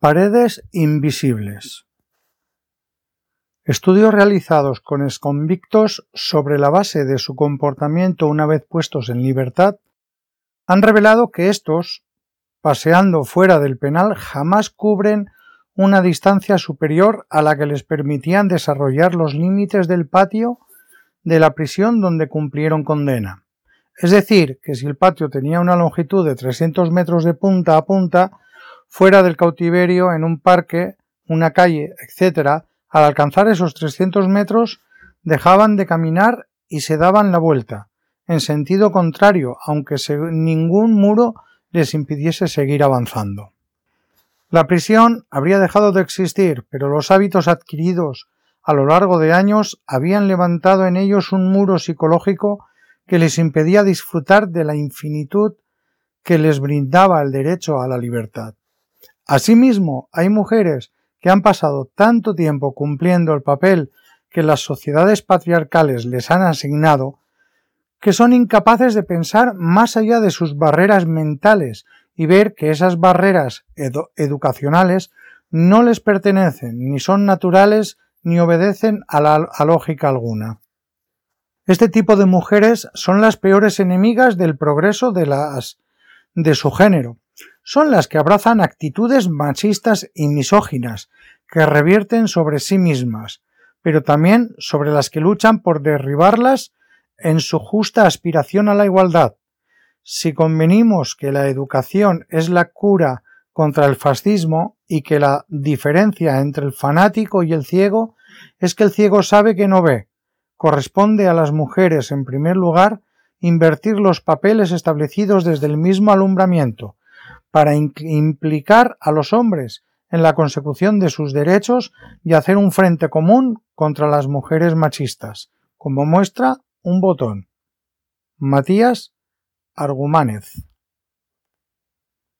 Paredes 0.00 0.62
invisibles. 0.70 1.86
Estudios 3.64 4.14
realizados 4.14 4.80
con 4.80 5.02
exconvictos 5.02 6.06
sobre 6.14 6.56
la 6.56 6.70
base 6.70 7.04
de 7.04 7.18
su 7.18 7.34
comportamiento 7.34 8.28
una 8.28 8.46
vez 8.46 8.64
puestos 8.64 9.08
en 9.08 9.22
libertad 9.22 9.78
han 10.68 10.82
revelado 10.82 11.32
que 11.32 11.48
estos, 11.48 12.04
paseando 12.60 13.24
fuera 13.24 13.58
del 13.58 13.76
penal, 13.76 14.14
jamás 14.14 14.70
cubren 14.70 15.30
una 15.74 16.00
distancia 16.00 16.58
superior 16.58 17.26
a 17.28 17.42
la 17.42 17.58
que 17.58 17.66
les 17.66 17.82
permitían 17.82 18.46
desarrollar 18.46 19.16
los 19.16 19.34
límites 19.34 19.88
del 19.88 20.06
patio 20.06 20.60
de 21.24 21.40
la 21.40 21.54
prisión 21.54 22.00
donde 22.00 22.28
cumplieron 22.28 22.84
condena. 22.84 23.42
Es 24.00 24.12
decir, 24.12 24.60
que 24.62 24.76
si 24.76 24.86
el 24.86 24.96
patio 24.96 25.28
tenía 25.28 25.58
una 25.58 25.74
longitud 25.74 26.24
de 26.24 26.36
300 26.36 26.92
metros 26.92 27.24
de 27.24 27.34
punta 27.34 27.76
a 27.76 27.84
punta, 27.84 28.30
fuera 28.88 29.22
del 29.22 29.36
cautiverio, 29.36 30.12
en 30.12 30.24
un 30.24 30.40
parque, 30.40 30.96
una 31.26 31.52
calle, 31.52 31.94
etc., 32.00 32.64
al 32.88 33.04
alcanzar 33.04 33.48
esos 33.48 33.74
300 33.74 34.28
metros 34.28 34.80
dejaban 35.22 35.76
de 35.76 35.86
caminar 35.86 36.46
y 36.68 36.80
se 36.80 36.96
daban 36.96 37.32
la 37.32 37.38
vuelta, 37.38 37.88
en 38.26 38.40
sentido 38.40 38.90
contrario, 38.92 39.56
aunque 39.66 39.96
ningún 40.30 40.94
muro 40.94 41.34
les 41.70 41.94
impidiese 41.94 42.48
seguir 42.48 42.82
avanzando. 42.82 43.52
La 44.50 44.66
prisión 44.66 45.26
habría 45.30 45.58
dejado 45.58 45.92
de 45.92 46.00
existir, 46.00 46.64
pero 46.70 46.88
los 46.88 47.10
hábitos 47.10 47.48
adquiridos 47.48 48.28
a 48.62 48.72
lo 48.72 48.86
largo 48.86 49.18
de 49.18 49.32
años 49.32 49.82
habían 49.86 50.28
levantado 50.28 50.86
en 50.86 50.96
ellos 50.96 51.32
un 51.32 51.52
muro 51.52 51.78
psicológico 51.78 52.66
que 53.06 53.18
les 53.18 53.38
impedía 53.38 53.82
disfrutar 53.82 54.48
de 54.48 54.64
la 54.64 54.76
infinitud 54.76 55.52
que 56.22 56.38
les 56.38 56.60
brindaba 56.60 57.22
el 57.22 57.30
derecho 57.30 57.80
a 57.80 57.88
la 57.88 57.98
libertad. 57.98 58.54
Asimismo, 59.28 60.08
hay 60.10 60.30
mujeres 60.30 60.90
que 61.20 61.28
han 61.28 61.42
pasado 61.42 61.90
tanto 61.94 62.34
tiempo 62.34 62.72
cumpliendo 62.72 63.34
el 63.34 63.42
papel 63.42 63.92
que 64.30 64.42
las 64.42 64.60
sociedades 64.60 65.20
patriarcales 65.20 66.06
les 66.06 66.30
han 66.30 66.40
asignado, 66.40 67.18
que 68.00 68.14
son 68.14 68.32
incapaces 68.32 68.94
de 68.94 69.02
pensar 69.02 69.52
más 69.54 69.98
allá 69.98 70.20
de 70.20 70.30
sus 70.30 70.56
barreras 70.56 71.04
mentales 71.04 71.84
y 72.16 72.24
ver 72.24 72.54
que 72.54 72.70
esas 72.70 72.98
barreras 72.98 73.66
educacionales 74.16 75.10
no 75.50 75.82
les 75.82 76.00
pertenecen, 76.00 76.78
ni 76.78 76.98
son 76.98 77.26
naturales, 77.26 77.98
ni 78.22 78.40
obedecen 78.40 79.04
a, 79.08 79.20
la, 79.20 79.46
lógica 79.66 80.08
alguna. 80.08 80.60
Este 81.66 81.90
tipo 81.90 82.16
de 82.16 82.24
mujeres 82.24 82.88
son 82.94 83.20
las 83.20 83.36
peores 83.36 83.78
enemigas 83.78 84.38
del 84.38 84.56
progreso 84.56 85.12
de, 85.12 85.26
las, 85.26 85.78
de 86.34 86.54
su 86.54 86.70
género, 86.70 87.18
son 87.70 87.90
las 87.90 88.08
que 88.08 88.16
abrazan 88.16 88.62
actitudes 88.62 89.28
machistas 89.28 90.10
y 90.14 90.28
misóginas, 90.28 91.10
que 91.50 91.66
revierten 91.66 92.26
sobre 92.26 92.60
sí 92.60 92.78
mismas, 92.78 93.42
pero 93.82 94.02
también 94.02 94.54
sobre 94.56 94.90
las 94.90 95.10
que 95.10 95.20
luchan 95.20 95.60
por 95.60 95.82
derribarlas 95.82 96.72
en 97.18 97.40
su 97.40 97.58
justa 97.58 98.06
aspiración 98.06 98.70
a 98.70 98.74
la 98.74 98.86
igualdad. 98.86 99.34
Si 100.02 100.32
convenimos 100.32 101.14
que 101.14 101.30
la 101.30 101.48
educación 101.48 102.24
es 102.30 102.48
la 102.48 102.70
cura 102.70 103.22
contra 103.52 103.84
el 103.84 103.96
fascismo 103.96 104.78
y 104.86 105.02
que 105.02 105.20
la 105.20 105.44
diferencia 105.48 106.40
entre 106.40 106.64
el 106.64 106.72
fanático 106.72 107.42
y 107.42 107.52
el 107.52 107.66
ciego 107.66 108.16
es 108.58 108.74
que 108.74 108.84
el 108.84 108.92
ciego 108.92 109.22
sabe 109.22 109.54
que 109.54 109.68
no 109.68 109.82
ve, 109.82 110.08
corresponde 110.56 111.28
a 111.28 111.34
las 111.34 111.52
mujeres, 111.52 112.12
en 112.12 112.24
primer 112.24 112.56
lugar, 112.56 113.02
invertir 113.40 113.96
los 113.96 114.22
papeles 114.22 114.72
establecidos 114.72 115.44
desde 115.44 115.66
el 115.66 115.76
mismo 115.76 116.12
alumbramiento, 116.12 116.96
para 117.50 117.74
implicar 117.74 118.96
a 119.00 119.12
los 119.12 119.32
hombres 119.32 119.84
en 120.10 120.22
la 120.22 120.34
consecución 120.34 120.98
de 120.98 121.10
sus 121.10 121.32
derechos 121.32 121.92
y 122.22 122.34
hacer 122.34 122.56
un 122.56 122.72
frente 122.72 123.08
común 123.08 123.62
contra 123.74 124.08
las 124.08 124.26
mujeres 124.26 124.74
machistas, 124.74 125.50
como 125.76 126.04
muestra 126.04 126.58
un 126.82 127.00
botón. 127.00 127.48
Matías 128.36 129.14
Argumánez 129.74 130.67